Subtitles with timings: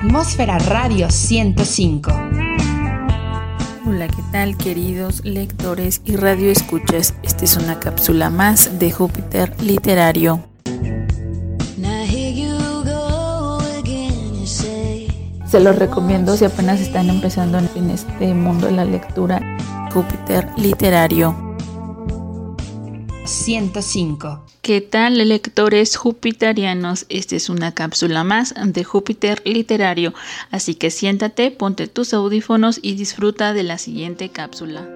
[0.00, 2.12] Atmósfera Radio 105.
[3.84, 7.14] Hola, ¿qué tal queridos lectores y radioescuchas?
[7.24, 10.44] Esta es una cápsula más de Júpiter Literario.
[15.50, 19.40] Se los recomiendo si apenas están empezando en este mundo de la lectura.
[19.92, 21.47] Júpiter Literario.
[23.28, 24.46] 105.
[24.62, 27.04] ¿Qué tal lectores jupiterianos?
[27.10, 30.14] Esta es una cápsula más de Júpiter Literario,
[30.50, 34.88] así que siéntate, ponte tus audífonos y disfruta de la siguiente cápsula.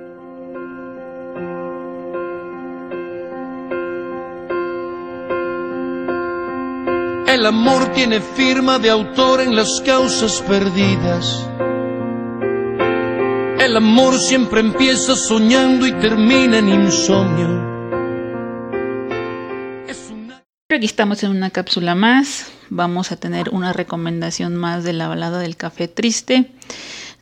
[7.28, 11.46] El amor tiene firma de autor en las causas perdidas.
[13.58, 17.71] El amor siempre empieza soñando y termina en insomnio.
[20.74, 22.50] Aquí estamos en una cápsula más.
[22.70, 26.46] Vamos a tener una recomendación más de la balada del café triste.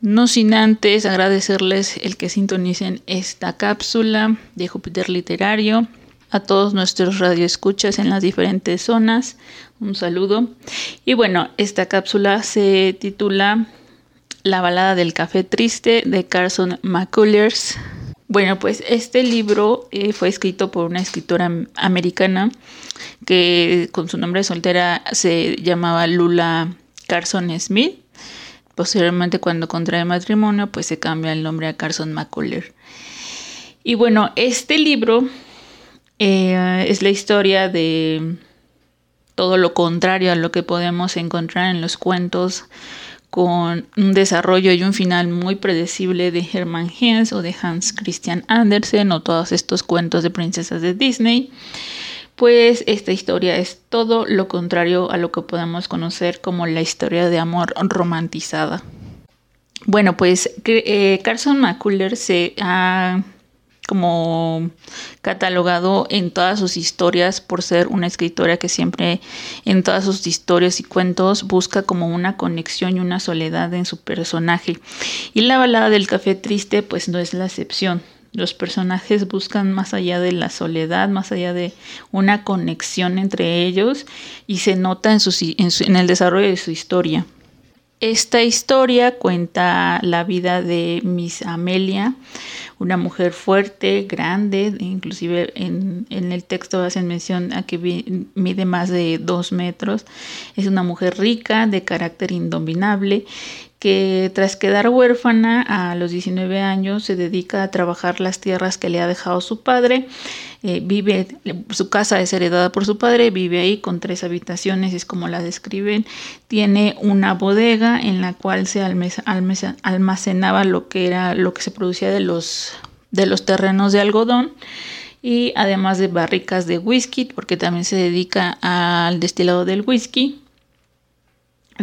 [0.01, 5.89] No sin antes agradecerles el que sintonicen esta cápsula de Júpiter Literario.
[6.31, 9.37] A todos nuestros radioescuchas en las diferentes zonas.
[9.81, 10.49] Un saludo.
[11.05, 13.67] Y bueno, esta cápsula se titula
[14.45, 17.77] La balada del café triste de Carson McCullers.
[18.31, 22.53] Bueno, pues este libro eh, fue escrito por una escritora americana
[23.27, 26.73] que con su nombre soltera se llamaba Lula
[27.09, 27.99] Carson Smith.
[28.77, 32.73] Posteriormente, cuando contrae matrimonio, pues se cambia el nombre a Carson McCuller.
[33.83, 35.29] Y bueno, este libro
[36.21, 38.37] eh, es la historia de
[39.35, 42.67] todo lo contrario a lo que podemos encontrar en los cuentos
[43.31, 48.45] con un desarrollo y un final muy predecible de Hermann Hesse o de Hans Christian
[48.49, 51.51] Andersen o todos estos cuentos de princesas de Disney,
[52.35, 57.29] pues esta historia es todo lo contrario a lo que podemos conocer como la historia
[57.29, 58.83] de amor romantizada.
[59.87, 63.23] Bueno, pues eh, Carson McCullers se ha
[63.91, 64.71] como
[65.21, 69.21] catalogado en todas sus historias por ser una escritora que siempre
[69.65, 73.97] en todas sus historias y cuentos busca como una conexión y una soledad en su
[73.97, 74.79] personaje.
[75.35, 78.01] Y la balada del café triste pues no es la excepción.
[78.33, 81.73] Los personajes buscan más allá de la soledad, más allá de
[82.13, 84.07] una conexión entre ellos
[84.47, 85.19] y se nota en,
[85.59, 87.27] en el desarrollo de su historia.
[88.01, 92.15] Esta historia cuenta la vida de Miss Amelia,
[92.79, 97.77] una mujer fuerte, grande, inclusive en, el texto hacen mención a que
[98.35, 100.07] mide más de dos metros.
[100.57, 103.27] Es una mujer rica, de carácter indominable,
[103.81, 108.91] que tras quedar huérfana a los 19 años se dedica a trabajar las tierras que
[108.91, 110.07] le ha dejado su padre.
[110.63, 111.27] Eh, vive,
[111.71, 115.43] su casa es heredada por su padre, vive ahí con tres habitaciones, es como la
[115.43, 116.05] describen.
[116.47, 122.11] Tiene una bodega en la cual se almacenaba lo que era lo que se producía
[122.11, 122.75] de los,
[123.11, 124.53] de los terrenos de algodón
[125.23, 130.43] y además de barricas de whisky, porque también se dedica al destilado del whisky.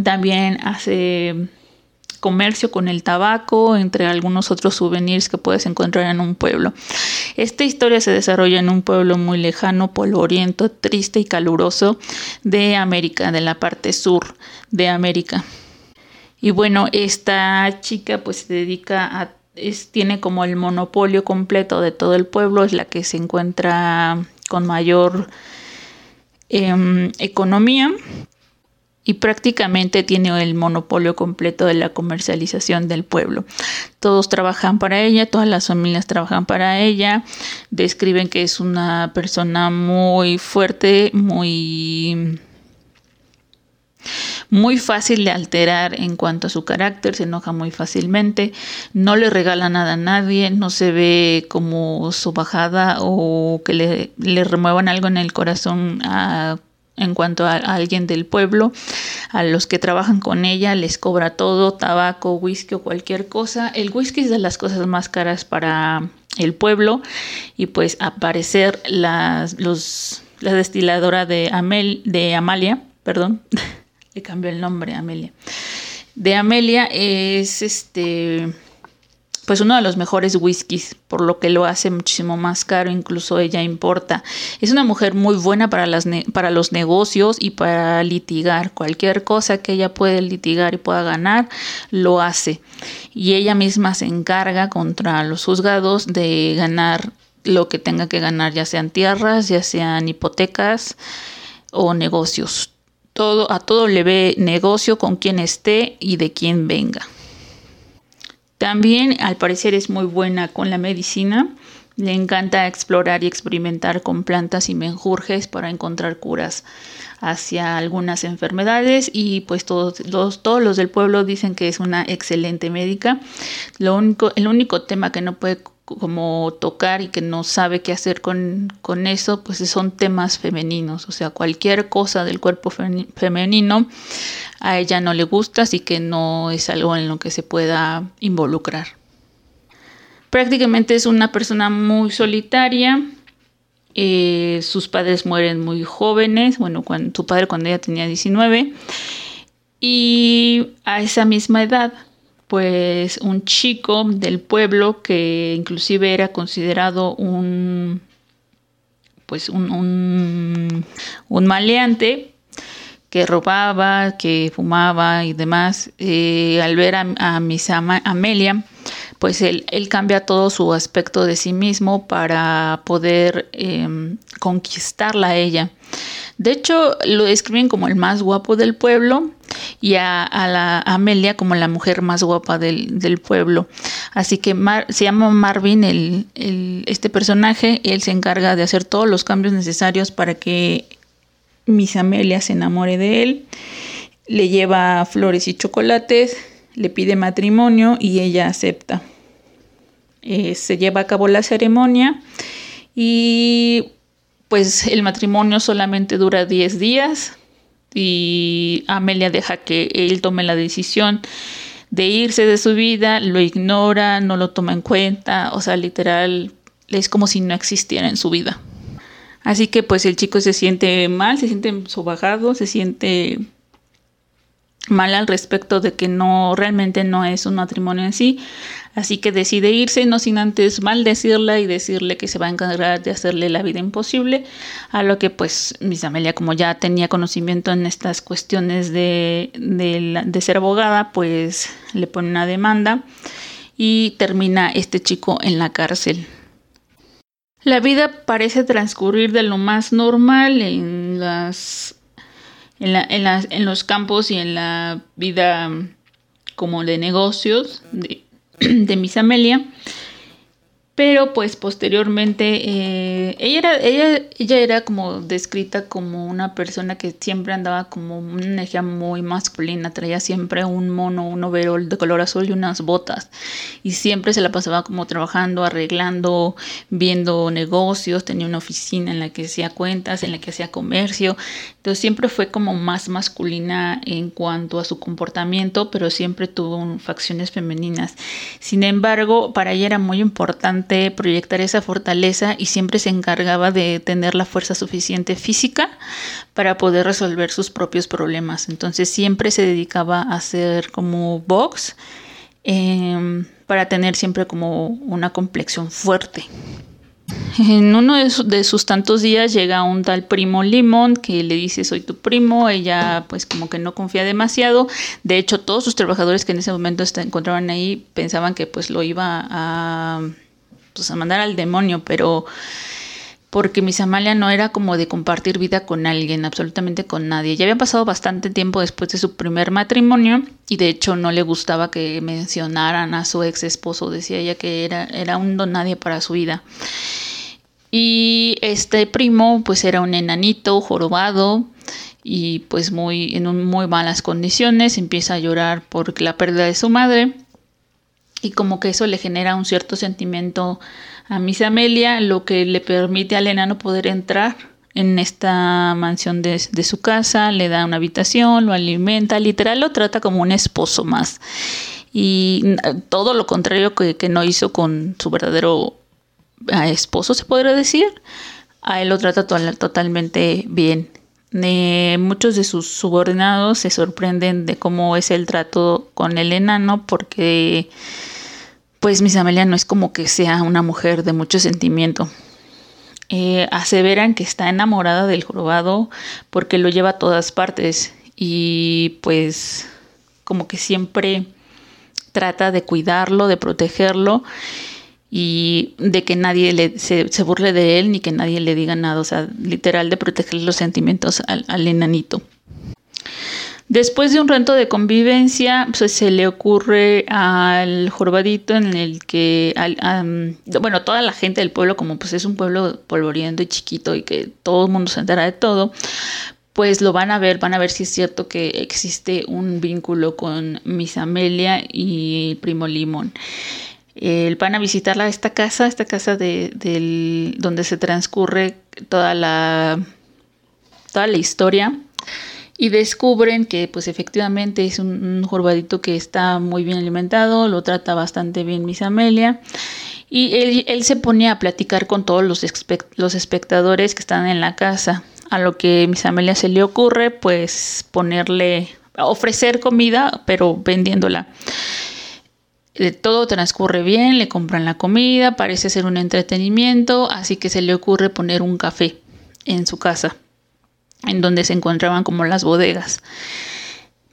[0.03, 1.50] También hace
[2.20, 6.74] comercio con el tabaco, entre algunos otros souvenirs que puedes encontrar en un pueblo.
[7.36, 12.00] Esta historia se desarrolla en un pueblo muy lejano, polvoriento, triste y caluroso
[12.44, 14.36] de América, de la parte sur
[14.72, 15.44] de América.
[16.40, 19.32] Y bueno, esta chica pues se dedica a
[19.92, 24.66] tiene como el monopolio completo de todo el pueblo, es la que se encuentra con
[24.66, 25.30] mayor
[26.50, 27.92] em, economía
[29.07, 33.45] y prácticamente tiene el monopolio completo de la comercialización del pueblo.
[34.01, 37.23] Todos trabajan para ella, todas las familias trabajan para ella,
[37.72, 42.38] describen que es una persona muy fuerte, muy
[44.50, 48.53] muy fácil de alterar en cuanto a su carácter, se enoja muy fácilmente,
[48.94, 54.12] no le regala nada a nadie, no se ve como su bajada o que le,
[54.18, 56.57] le remuevan algo en el corazón a
[56.97, 58.74] en cuanto a, alguien del pueblo,
[59.30, 63.69] a los que trabajan con ella les cobra todo, tabaco, whisky o cualquier cosa.
[63.69, 67.01] El whisky es de las cosas más caras para el pueblo
[67.56, 73.42] y pues aparecer las, los, la destiladora de, Amel, de Amalia, perdón,
[74.13, 75.31] le cambió el nombre Amelia,
[76.16, 78.51] de Amelia es este
[79.48, 83.40] pues uno de los mejores whiskies, por lo que lo hace muchísimo más caro, incluso
[83.40, 84.22] ella importa.
[84.60, 88.74] Es una mujer muy buena para, las para los negocios y para litigar.
[88.74, 91.48] Cualquier cosa que ella puede litigar y pueda ganar,
[91.92, 92.60] lo hace.
[93.14, 97.14] Y ella misma se encarga contra los juzgados de ganar
[97.46, 100.98] lo que tenga que ganar, ya sean tierras, ya sean hipotecas
[101.72, 102.72] o negocios
[103.14, 107.08] todo, a todo le ve negocio con quien esté y de quién venga.
[108.57, 111.56] También al parecer es muy buena con la medicina.
[111.95, 116.63] Le encanta explorar y experimentar con plantas y menjurjes para encontrar curas
[117.19, 122.04] hacia algunas enfermedades y pues todos los, todos los del pueblo dicen que es una
[122.04, 123.19] excelente médica.
[123.80, 125.60] Lo único, el único tema que no puede
[125.95, 131.07] como tocar y que no sabe qué hacer con, con eso, pues son temas femeninos,
[131.07, 133.88] o sea, cualquier cosa del cuerpo femenino
[134.60, 138.04] a ella no le gusta, así que no es algo en lo que se pueda
[138.19, 138.88] involucrar.
[140.30, 143.01] Prácticamente es una persona muy solitaria,
[143.95, 148.74] eh, sus padres mueren muy jóvenes, bueno, cuando, su padre cuando ella tenía 19,
[149.80, 151.94] y a esa misma edad
[152.48, 158.02] pues un chico del pueblo que inclusive era considerado un
[159.26, 160.86] pues un,
[161.30, 162.34] un, maleante
[163.10, 167.36] que robaba, que fumaba y demás, eh, al ver a, a
[168.06, 168.64] Amelia,
[169.20, 175.72] pues él, cambia todo su aspecto de sí mismo para poder em, conquistarla a ella.
[176.38, 179.31] De hecho, lo describen como el más guapo del pueblo
[179.81, 183.68] y a, la Amelia como la mujer más guapa del, pueblo.
[184.13, 184.56] Así que
[184.89, 190.12] se llama Marvin el, este personaje, él se encarga de hacer todos los cambios necesarios
[190.12, 190.86] para que
[191.66, 193.45] Miss Amelia se enamore de él.
[194.28, 196.38] Le lleva flores y chocolates,
[196.75, 199.01] le pide matrimonio y ella acepta.
[200.22, 202.22] Eh, se lleva a cabo la ceremonia
[202.94, 203.92] y
[204.48, 207.38] pues el matrimonio solamente dura 10 días
[207.94, 211.22] y Amelia deja que él tome la decisión
[211.90, 216.52] de irse de su vida, lo ignora, no lo toma en cuenta, o sea, literal,
[216.90, 218.60] es como si no existiera en su vida.
[219.44, 223.40] Así que pues el chico se siente mal, se siente sobajado, se siente
[224.88, 228.39] mal al respecto de que no realmente no es un matrimonio en sí,
[228.95, 233.01] así que decide irse no sin antes maldecirla y decirle que se va a encargar
[233.01, 234.45] de hacerle la vida imposible,
[234.92, 240.42] a lo que pues Miss Amelia como ya tenía conocimiento en estas cuestiones de, de
[240.42, 243.04] ser abogada, pues le pone una demanda
[243.78, 246.25] y termina este chico en la cárcel.
[247.63, 251.97] La vida parece transcurrir de lo más normal en las
[252.79, 255.94] en, la, en, en los campos y en la vida mm,
[256.56, 258.24] como de negocios de,
[258.59, 259.65] de Miss Amelia
[260.98, 267.16] pero pues posteriormente eh, ella, era, ella, ella era como descrita como una persona que
[267.20, 272.22] siempre andaba como una energía muy masculina, traía siempre un mono, un overol de color
[272.22, 273.30] azul y unas botas
[273.84, 276.56] y siempre se la pasaba como trabajando, arreglando,
[276.90, 281.38] viendo negocios, tenía una oficina en la que hacía cuentas, en la que hacía comercio,
[281.78, 287.52] entonces siempre fue como más masculina en cuanto a su comportamiento, pero siempre tuvo facciones
[287.52, 288.16] femeninas.
[288.60, 294.00] Sin embargo, para ella era muy importante proyectar esa fortaleza y siempre se encargaba de
[294.00, 295.89] tener la fuerza suficiente física
[296.54, 298.69] para poder resolver sus propios problemas.
[298.69, 301.95] Entonces siempre se dedicaba a hacer como box
[302.63, 306.45] em, para tener siempre como una complexión fuerte.
[307.60, 312.00] En uno de, sus tantos días llega un tal primo Limón que le dice soy
[312.00, 314.88] tu primo, ella pues como que no confía demasiado,
[315.24, 318.89] de hecho todos sus trabajadores que en ese momento se encontraban ahí pensaban que pues
[318.89, 320.22] lo iba a
[320.98, 322.46] pues, a mandar al demonio, pero
[323.50, 327.56] porque Miss Amalia no era como de compartir vida con alguien, absolutamente con nadie.
[327.56, 331.42] Ya había pasado bastante tiempo después de su primer matrimonio y de hecho no le
[331.44, 335.96] gustaba que mencionaran a su ex esposo, decía ella que era, era un don nadie
[335.96, 336.62] para su vida.
[337.89, 341.63] Y este primo pues era un enanito jorobado
[342.24, 346.89] y pues muy en muy malas condiciones, empieza a llorar por la pérdida de su
[346.89, 347.34] madre
[348.48, 350.80] y como que eso le genera un cierto sentimiento
[351.27, 354.56] a Miss Amelia, lo que le permite al enano poder entrar
[354.94, 360.22] en esta mansión de, su casa, le da una habitación, lo alimenta, literal lo trata
[360.22, 361.39] como un esposo más.
[362.13, 362.63] Y
[363.10, 365.96] todo lo contrario que, no hizo con su verdadero
[366.72, 368.08] ah, esposo, se podría decir,
[368.82, 371.10] a él lo trata totalmente bien.
[372.20, 377.89] muchos de sus subordinados se sorprenden de cómo es el trato con el enano porque
[379.00, 382.30] pues Miss Amelia no es como que sea una mujer de mucho sentimiento.
[383.30, 386.10] Eh, aseveran que está enamorada del jorobado
[386.50, 389.89] porque lo lleva a todas partes y pues
[390.46, 391.46] como que siempre
[392.32, 394.44] trata de cuidarlo, de protegerlo
[395.30, 399.20] y de que nadie le, se, burle de él ni que nadie le diga nada,
[399.20, 402.42] o sea, literal de proteger los sentimientos al, al enanito.
[403.89, 409.74] Después de un rato de convivencia, pues, se le ocurre al jorobadito en el que,
[410.82, 414.24] bueno, toda la gente del pueblo, como pues es un pueblo polvoriento y chiquito y
[414.24, 415.94] que todo el mundo se entera de todo,
[416.74, 420.36] pues lo van a ver, van a ver si es cierto que existe un vínculo
[420.36, 423.32] con Miss Amelia y Primo Limón.
[424.60, 428.75] van a visitarla esta casa, esta casa de, donde se transcurre
[429.08, 429.98] toda la,
[431.13, 431.98] toda la historia
[432.77, 438.13] y descubren que pues efectivamente es un, jorobadito que está muy bien alimentado, lo trata
[438.13, 439.62] bastante bien Miss Amelia
[440.29, 442.63] y él, se pone a platicar con todos los,
[443.15, 447.31] los espectadores que están en la casa, a lo que Miss Amelia se le ocurre
[447.31, 451.48] pues ponerle, ofrecer comida pero vendiéndola.
[452.93, 457.81] Eh, todo transcurre bien, le compran la comida, parece ser un entretenimiento, así que se
[457.81, 459.17] le ocurre poner un café
[459.65, 460.36] en su casa
[461.25, 463.21] en donde se encontraban como las bodegas.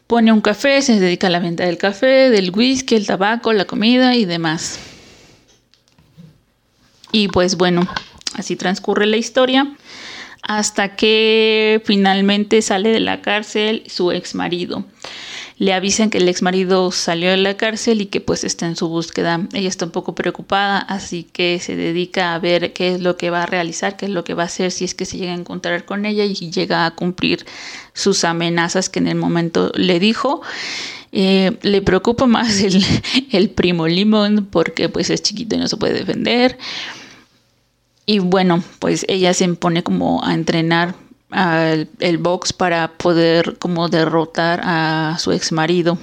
[0.06, 3.64] Pone un café, se dedica a la venta del café, del whisky, el tabaco, la
[3.64, 4.78] comida y demás.
[7.10, 7.88] Y pues bueno,
[8.34, 9.74] así transcurre la historia
[10.42, 14.84] hasta que finalmente sale de la cárcel su ex marido
[15.56, 18.74] le avisan que el ex marido salió de la cárcel y que pues está en
[18.74, 19.46] su búsqueda.
[19.52, 23.30] Ella está un poco preocupada, así que se dedica a ver qué es lo que
[23.30, 25.32] va a realizar, qué es lo que va a hacer si es que se llega
[25.32, 27.46] a encontrar con ella y llega a cumplir
[27.92, 30.42] sus amenazas que en el momento le dijo.
[31.12, 32.84] Eh, le preocupa más el,
[33.30, 36.58] el primo Limón porque pues es chiquito y no se puede defender.
[38.06, 40.96] Y bueno, pues ella se pone como a entrenar
[41.34, 45.98] el box para poder como derrotar a su ex marido.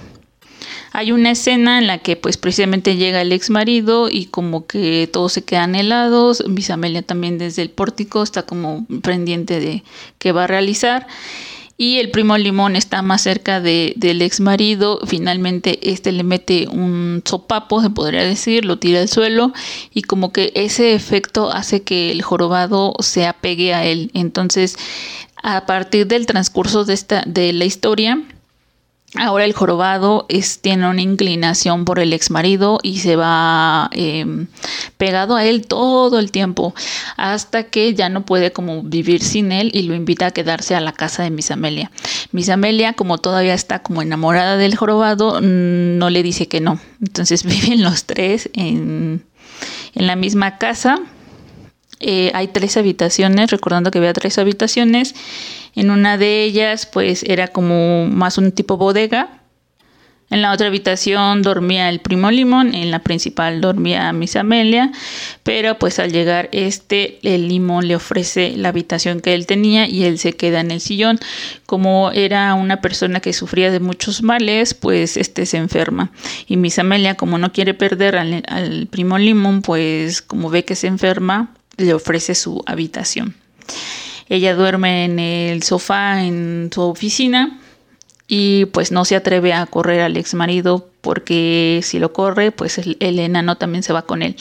[0.94, 5.10] Hay una escena en la que pues precisamente llega el ex marido y como que
[5.12, 9.84] todos se quedan helados, Bisamelia también desde el pórtico está como pendiente de
[10.18, 11.08] qué va a realizar
[11.78, 15.00] y el primo Limón está más cerca de, del ex marido.
[15.06, 19.54] Finalmente este le mete un sopapo, se podría decir, lo tira al suelo
[19.94, 24.12] y como que ese efecto hace que el jorobado se apegue a él.
[24.14, 24.78] Entonces,
[25.42, 28.22] a partir del transcurso de, esta, de la historia,
[29.16, 34.48] Ahora el jorobado es, tiene una inclinación por el ex marido y se va em,
[34.98, 36.74] pegado a él todo el tiempo
[37.18, 40.82] hasta que ya no puede como vivir sin él y lo invita a quedarse a
[40.82, 41.92] la casa de Miss Amelia.
[42.32, 46.80] Miss Amelia, como todavía está como enamorada del jorobado, mm, no le dice que no.
[47.02, 49.26] Entonces viven los tres en,
[49.94, 51.02] en la misma casa.
[52.00, 55.16] Eh, hay tres habitaciones, recordando que había tres habitaciones
[55.76, 59.42] en una de ellas, pues era como más un tipo bodega.
[60.30, 64.90] En la otra habitación dormía el primo Limón, en la principal dormía Miss Amelia,
[65.44, 70.06] pero pues al llegar este, el Limón le ofrece la habitación que él tenía y
[70.06, 71.20] él se queda en el sillón.
[71.66, 76.12] Como era una persona que sufría de muchos males, pues este se enferma.
[76.48, 80.76] Y Miss Amelia, como no quiere perder al, al primo Limón, pues como ve que
[80.76, 83.36] se enferma, le ofrece su habitación.
[84.32, 87.60] Ella duerme en el sofá en su oficina
[88.30, 92.78] y pues no se atreve a correr al ex marido porque si lo corre pues
[92.78, 94.38] el, enano también se va con él.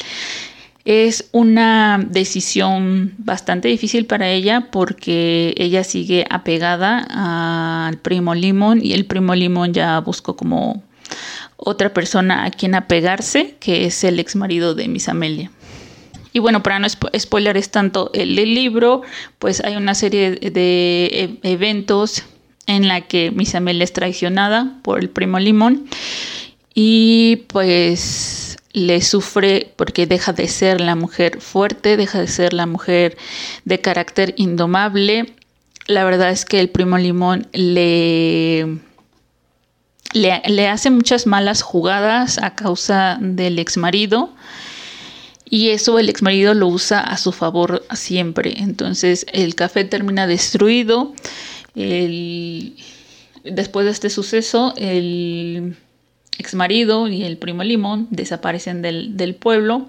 [0.85, 8.92] Es una decisión bastante difícil para ella porque ella sigue apegada al primo Limón y
[8.92, 10.85] el primo Limón ya buscó como
[11.56, 15.50] otra persona a quien apegarse, que es el ex marido de Miss Amelia.
[16.33, 19.03] Y bueno, para no spoiler es tanto el, libro,
[19.39, 22.25] pues hay una serie de e, eventos
[22.67, 25.89] en la que Misamel es traicionada por el primo Limón
[26.73, 32.67] y pues le sufre porque deja de ser la mujer fuerte, deja de ser la
[32.67, 33.17] mujer
[33.65, 35.35] de carácter indomable.
[35.87, 38.79] La verdad es que el primo Limón le,
[40.13, 44.33] le, le hace muchas malas jugadas a causa del ex marido
[45.50, 48.54] y eso el ex marido lo usa a su favor siempre.
[48.59, 51.12] Entonces el café termina destruido.
[51.75, 52.75] después
[53.85, 55.76] de este suceso, el
[56.38, 59.88] ex marido y el primo Limón desaparecen del, del pueblo.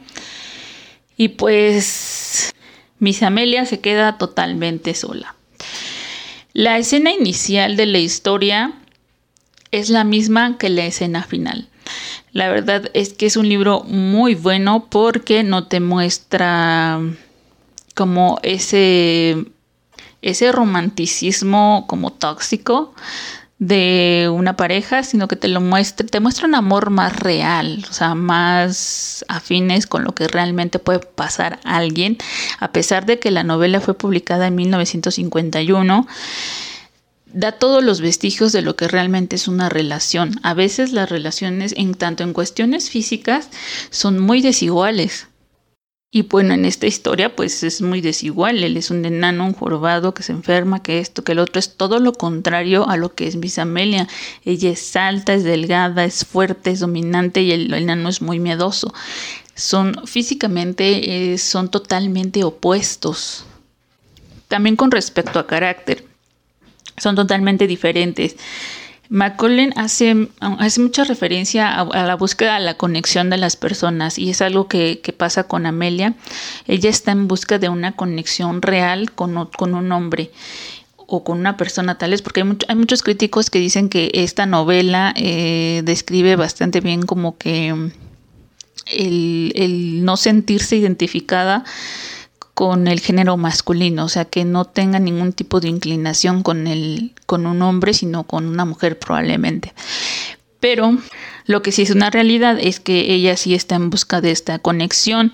[1.15, 2.51] Y pues
[2.97, 5.35] Miss Amelia se queda totalmente sola.
[6.53, 8.73] La escena inicial de la historia
[9.69, 11.69] es la misma que la escena final.
[12.33, 16.99] La verdad es que es un libro muy bueno porque no te muestra
[17.93, 19.45] como ese,
[20.21, 22.93] ese romanticismo como tóxico
[23.59, 27.93] de una pareja, sino que te lo muestra, te muestra un amor más real, o
[27.93, 32.17] sea, más afines con lo que realmente puede pasar a alguien,
[32.59, 36.07] a pesar de que la novela fue publicada en 1951
[37.33, 40.39] da todos los vestigios de lo que realmente es una relación.
[40.43, 43.49] A veces las relaciones, en tanto en cuestiones físicas,
[43.89, 45.27] son muy desiguales.
[46.13, 48.65] Y bueno, en esta historia pues es muy desigual.
[48.65, 51.57] Él es un enano, un jorobado que se enferma, que esto, que el otro.
[51.57, 54.09] Es todo lo contrario a lo que es Miss Amelia.
[54.43, 58.93] Ella es alta, es delgada, es fuerte, es dominante y el, enano es muy miedoso.
[59.55, 63.45] Son físicamente, eh, son totalmente opuestos.
[64.49, 66.10] También con respecto a carácter,
[67.01, 68.35] son totalmente diferentes.
[69.09, 74.29] Macaulay hace, hace mucha referencia a, la búsqueda de la conexión de las personas y
[74.29, 76.13] es algo que, pasa con Amelia.
[76.65, 80.31] Ella está en busca de una conexión real con, con un hombre
[80.95, 84.45] o con una persona tal es porque hay, hay, muchos críticos que dicen que esta
[84.45, 87.91] novela eh, describe bastante bien como que
[88.85, 91.65] el, el no sentirse identificada
[92.61, 97.11] con el género masculino, o sea, que no tenga ningún tipo de inclinación con, el,
[97.25, 99.73] con un hombre, sino con una mujer probablemente.
[100.59, 100.95] Pero
[101.47, 104.59] lo que sí es una realidad es que ella sí está en busca de esta
[104.59, 105.31] conexión.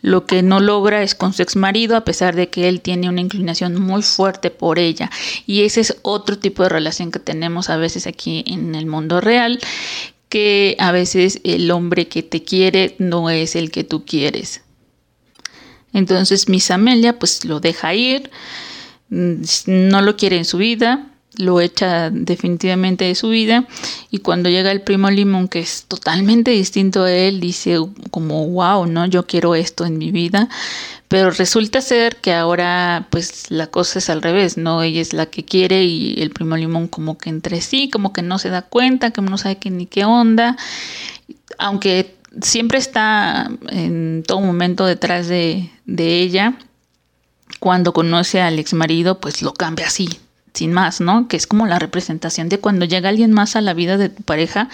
[0.00, 3.10] Lo que no logra es con su ex marido, a pesar de que él tiene
[3.10, 5.10] una inclinación muy fuerte por ella.
[5.46, 9.20] Y ese es otro tipo de relación que tenemos a veces aquí en el mundo
[9.20, 9.58] real,
[10.30, 14.62] que a veces el hombre que te quiere no es el que tú quieres.
[15.92, 18.30] Entonces Miss Amelia pues lo deja ir,
[19.10, 21.06] mm, no lo quiere en su vida,
[21.36, 23.66] lo echa definitivamente de su vida
[24.10, 27.78] y cuando llega el primo Limón que es totalmente distinto a él dice
[28.10, 30.48] como wow no yo quiero esto en mi vida
[31.08, 35.26] pero resulta ser que ahora pues la cosa es al revés no ella es la
[35.26, 38.62] que quiere y el primo Limón como que entre sí como que no se da
[38.62, 40.56] cuenta que no sabe qué ni qué onda.
[41.58, 46.58] Aunque siempre está en todo momento detrás de, ella.
[47.58, 50.08] Cuando conoce al ex marido, pues lo cambia así,
[50.54, 51.28] sin más, ¿no?
[51.28, 54.22] Que es como la representación de cuando llega alguien más a la vida de tu
[54.22, 54.68] pareja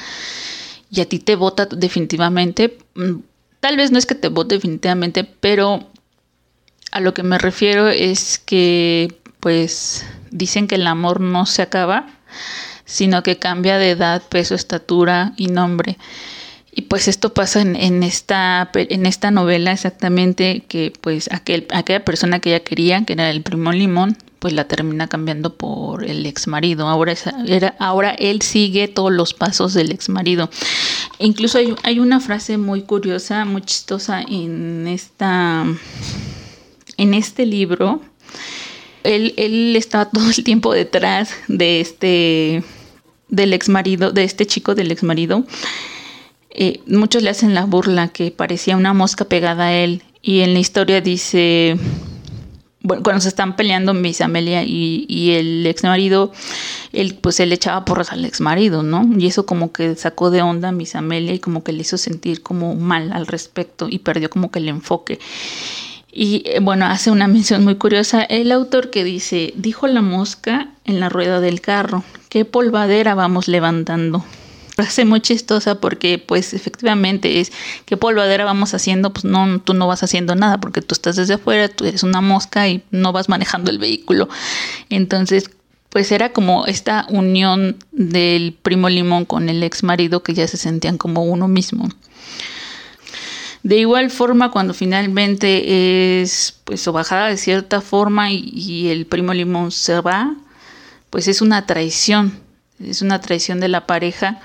[0.91, 2.79] y a ti te vota definitivamente.
[2.95, 3.21] Mm,
[3.61, 5.89] tal vez no es que te vote definitivamente, pero
[6.93, 12.07] a lo que me refiero es que, pues, dicen que el amor no se acaba,
[12.85, 15.99] sino que cambia de edad, peso, estatura y nombre.
[16.79, 22.39] Y pues esto pasa en, esta, en esta novela exactamente que pues aquel, aquella persona
[22.39, 26.47] que ella quería, que era el primo Limón, pues la termina cambiando por el ex
[26.49, 26.87] marido.
[26.87, 27.15] Ahora,
[27.49, 30.51] era, ahora él sigue todos los pasos del ex marido.
[31.19, 35.65] Incluso hay, hay una frase muy curiosa, muy chistosa en, esta,
[36.99, 38.03] en este libro.
[39.03, 42.63] Él, él estaba todo el tiempo detrás de este
[43.29, 45.47] del ex marido, de este chico del ex marido
[46.57, 50.55] eh, muchos le hacen la burla que parecía una mosca pegada a él y en
[50.55, 51.79] la historia dice,
[52.83, 56.33] bueno, cuando se están peleando Miss Amelia y, el ex marido,
[56.93, 59.09] él pues él echaba porras al ex marido, ¿no?
[59.19, 61.99] Y eso como que sacó de onda a Miss Amelia y como que le hizo
[61.99, 65.19] sentir como mal al respecto y perdió como que el enfoque.
[66.13, 70.71] Y eh, bueno, hace una mención muy curiosa el autor que dice, dijo la mosca
[70.85, 74.25] en la rueda del carro, ¿qué polvadera vamos levantando?
[74.77, 77.51] Frase muy chistosa porque pues efectivamente es
[77.87, 81.35] que polvadera vamos haciendo, pues no, tú no vas haciendo nada porque tú estás desde
[81.35, 84.29] afuera, tú eres una mosca y no vas manejando el vehículo.
[84.91, 85.51] Entonces,
[85.89, 90.59] pues era como esta unión del primo Limón con el ex marido que ya se
[90.59, 91.89] sentían como uno mismo.
[93.63, 99.73] De igual forma, cuando finalmente es pues bajada de cierta forma y el primo Limón
[99.73, 100.37] se va,
[101.09, 102.39] pues es una traición,
[102.79, 104.43] es una traición de la pareja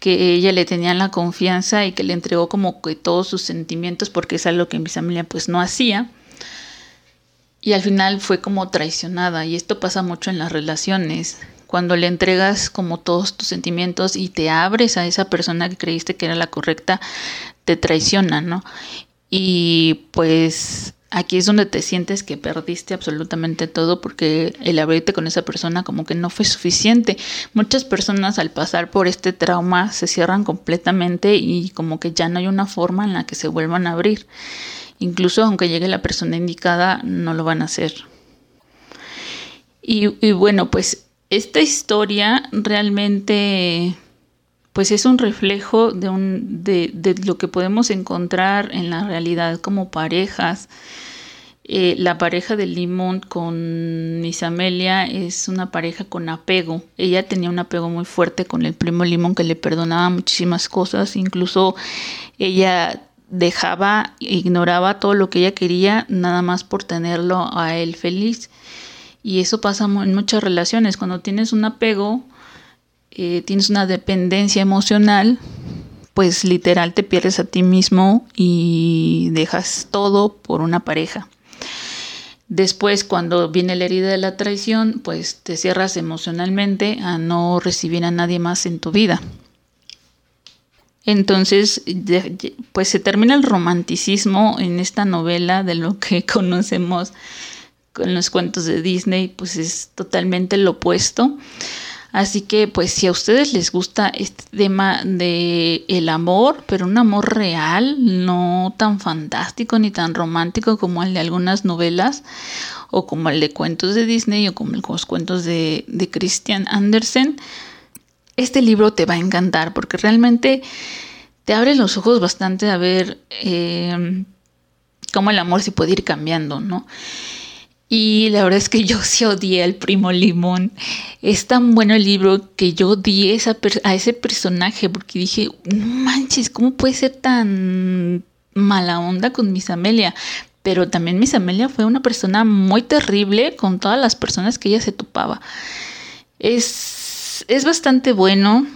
[0.00, 4.10] que ella le tenía la confianza y que le entregó como que todos sus sentimientos
[4.10, 6.10] porque es algo que mi familia pues no hacía.
[7.60, 11.38] Y al final fue como traicionada y esto pasa mucho en las relaciones.
[11.66, 16.16] Cuando le entregas como todos tus sentimientos y te abres a esa persona que creíste
[16.16, 17.00] que era la correcta
[17.66, 18.64] te traiciona no
[19.28, 25.26] y pues aquí es donde te sientes que perdiste absolutamente todo porque el abrirte con
[25.26, 27.16] esa persona como que no fue suficiente.
[27.54, 32.38] Muchas personas al pasar por este trauma se cierran completamente y como que ya no
[32.38, 34.26] hay una forma en la que se vuelvan a abrir.
[34.98, 37.94] Incluso aunque llegue la persona indicada, no lo van a hacer.
[39.80, 43.96] Y, y bueno, pues esta historia realmente
[44.78, 50.68] pues es un reflejo de, lo que podemos encontrar en la realidad como parejas.
[51.64, 56.84] Eh, la pareja de Limón con Isamelia es una pareja con apego.
[56.96, 61.16] Ella tenía un apego muy fuerte con el primo Limón que le perdonaba muchísimas cosas.
[61.16, 61.74] Incluso
[62.38, 68.48] ella dejaba, ignoraba todo lo que ella quería nada más por tenerlo a él feliz.
[69.24, 70.96] Y eso pasa en muchas relaciones.
[70.96, 72.22] Cuando tienes un apego,
[73.20, 75.40] eh, tienes una dependencia emocional,
[76.14, 81.26] pues literal te pierdes a ti mismo y dejas todo por una pareja.
[82.46, 88.04] Después, cuando viene la herida de la traición, pues te cierras emocionalmente a no recibir
[88.04, 89.20] a nadie más en tu vida.
[91.04, 91.82] Entonces,
[92.70, 97.12] pues se termina el romanticismo en esta novela de lo que conocemos
[97.92, 101.36] con los cuentos de Disney, pues es totalmente lo opuesto.
[102.18, 106.98] Así que pues si a ustedes les gusta este tema de el amor, pero un
[106.98, 107.94] amor real,
[108.26, 112.24] no tan fantástico ni tan romántico como el de algunas novelas
[112.90, 117.36] o como el de cuentos de Disney o como los cuentos de, de Christian Andersen,
[118.36, 120.62] este libro te va a encantar porque realmente
[121.44, 124.24] te abre los ojos bastante a ver eh,
[125.12, 126.84] cómo el amor se puede ir cambiando, ¿no?
[127.88, 130.72] Y la verdad es que yo sí odié al primo Limón.
[131.22, 133.38] Es tan bueno el libro que yo odié
[133.84, 139.70] a ese personaje porque dije, no manches, ¿cómo puede ser tan mala onda con Miss
[139.70, 140.14] Amelia?
[140.62, 144.82] Pero también Miss Amelia fue una persona muy terrible con todas las personas que ella
[144.82, 145.40] se topaba.
[146.38, 148.66] Es, es bastante bueno,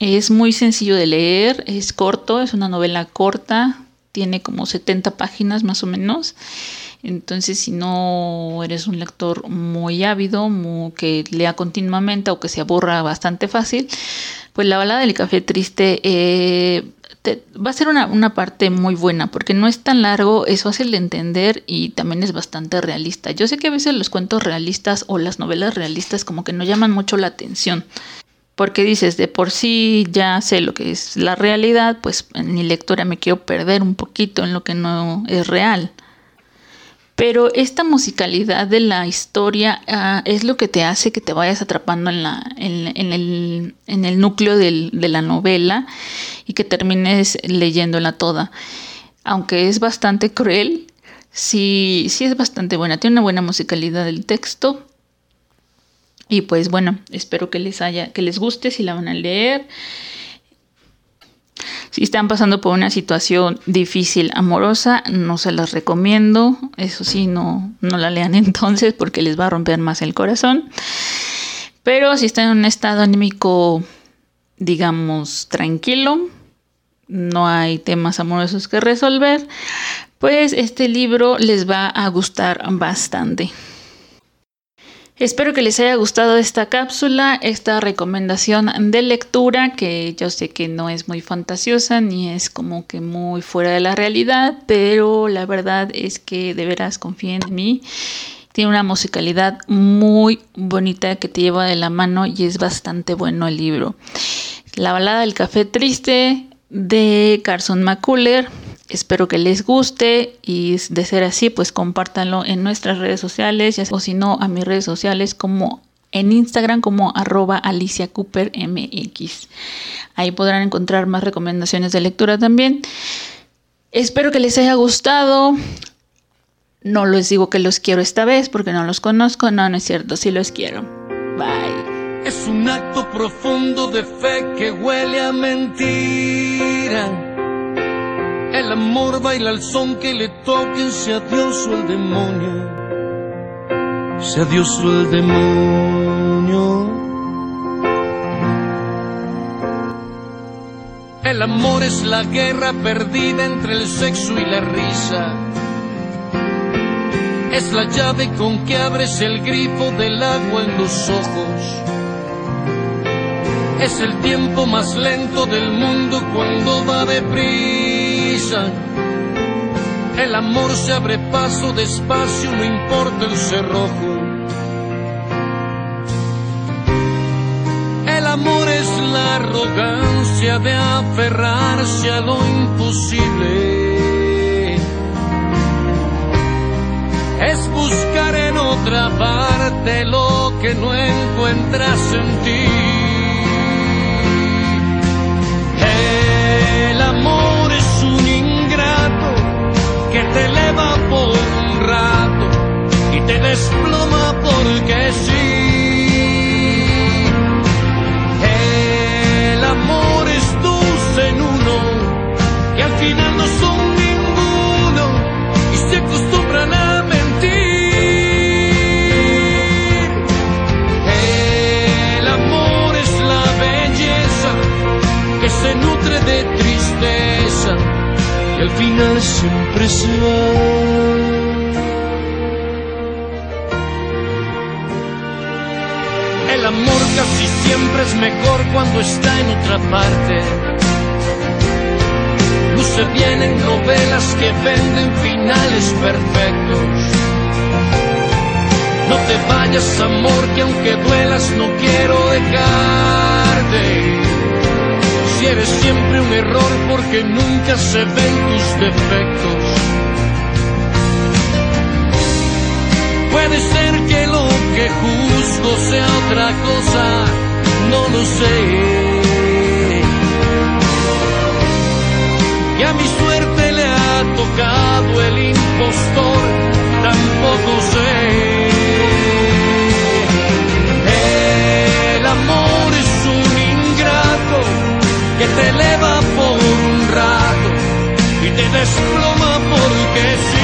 [0.00, 5.62] es muy sencillo de leer, es corto, es una novela corta, tiene como 70 páginas
[5.62, 6.34] más o menos.
[7.04, 10.50] Entonces, si no eres un lector muy ávido,
[10.96, 13.88] que lea continuamente o que se aburra bastante fácil,
[14.54, 16.84] pues la balada del café triste eh,
[17.54, 20.96] va a ser una, parte muy buena porque no es tan largo, es fácil de
[20.96, 23.30] entender y también es bastante realista.
[23.32, 26.64] Yo sé que a veces los cuentos realistas o las novelas realistas como que no
[26.64, 27.84] llaman mucho la atención.
[28.54, 32.62] Porque dices, de por sí ya sé lo que es la realidad, pues en mi
[32.62, 35.90] lectura me quiero perder un poquito en lo que no es real.
[37.16, 41.62] Pero esta musicalidad de la historia ah, es lo que te hace que te vayas
[41.62, 45.86] atrapando en, el, núcleo de la novela
[46.44, 48.50] y que termines leyéndola toda.
[49.22, 50.88] Aunque es bastante cruel,
[51.30, 52.98] sí, sí es bastante buena.
[52.98, 54.84] Tiene una buena musicalidad del texto.
[56.28, 59.68] Y pues bueno, espero que les haya, que les guste si la van a leer.
[61.90, 66.58] Si están pasando por una situación difícil amorosa, no se las recomiendo.
[66.76, 70.70] Eso sí, no, no la lean entonces porque les va a romper más el corazón.
[71.82, 73.82] Pero si están en un estado anímico,
[74.56, 76.18] digamos, tranquilo,
[77.08, 79.46] no hay temas amorosos que resolver,
[80.18, 83.50] pues este libro les va a gustar bastante.
[85.24, 90.68] Espero que les haya gustado esta cápsula, esta recomendación de lectura, que yo sé que
[90.68, 95.46] no es muy fantasiosa ni es como que muy fuera de la realidad, pero la
[95.46, 97.80] verdad es que de veras confíen en mí.
[98.52, 103.48] Tiene una musicalidad muy bonita que te lleva de la mano y es bastante bueno
[103.48, 103.94] el libro.
[104.74, 108.50] La balada del café triste de Carson McCuller
[108.88, 113.98] Espero que les guste y de ser así, pues compártanlo en nuestras redes sociales o
[113.98, 115.80] si no a mis redes sociales como
[116.12, 119.48] en Instagram como arroba Alicia Cooper MX.
[120.14, 122.82] Ahí podrán encontrar más recomendaciones de lectura también.
[123.90, 125.56] Espero que les haya gustado.
[126.82, 129.50] No les digo que los quiero esta vez porque no los conozco.
[129.50, 130.82] No, no es cierto, sí los quiero.
[131.38, 132.26] Bye.
[132.26, 137.33] Es un acto profundo de fe que huele a mentira
[138.54, 142.54] el amor baila al son que le toquen, sea Dios o el demonio.
[144.20, 146.94] Sea Dios o el demonio.
[151.24, 155.34] El amor es la guerra perdida entre el sexo y la risa.
[157.52, 161.60] Es la llave con que abres el grifo del agua en los ojos.
[163.80, 167.93] Es el tiempo más lento del mundo cuando va deprisa
[170.16, 174.14] el amor se abre paso despacio, no importa el cerrojo.
[178.06, 183.54] El amor es la arrogancia de aferrarse a lo imposible.
[187.50, 192.63] Es buscar en otra parte lo que no encuentras en ti.
[229.44, 230.40] Siempre se va.
[236.54, 240.36] El amor casi siempre es mejor cuando está en otra parte.
[242.74, 246.94] Luce bien en novelas que venden finales perfectos.
[249.10, 254.33] No te vayas, amor, que aunque duelas no quiero dejarte.
[255.46, 259.62] Eres siempre un error porque nunca se ven tus defectos.
[263.30, 267.04] Puede ser que lo que juzgo sea otra cosa,
[267.90, 268.56] no lo sé.
[272.78, 276.44] Y a mi suerte le ha tocado el impostor,
[277.02, 278.53] tampoco sé.
[285.38, 287.70] Que te eleva por un rato
[288.42, 290.63] y te desploma porque sí.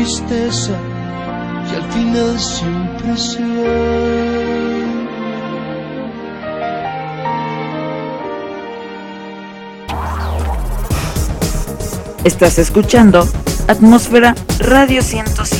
[0.00, 0.72] Tristeza
[1.70, 4.30] y al final siempre se va.
[12.24, 13.28] Estás escuchando
[13.68, 15.59] Atmósfera Radio 105.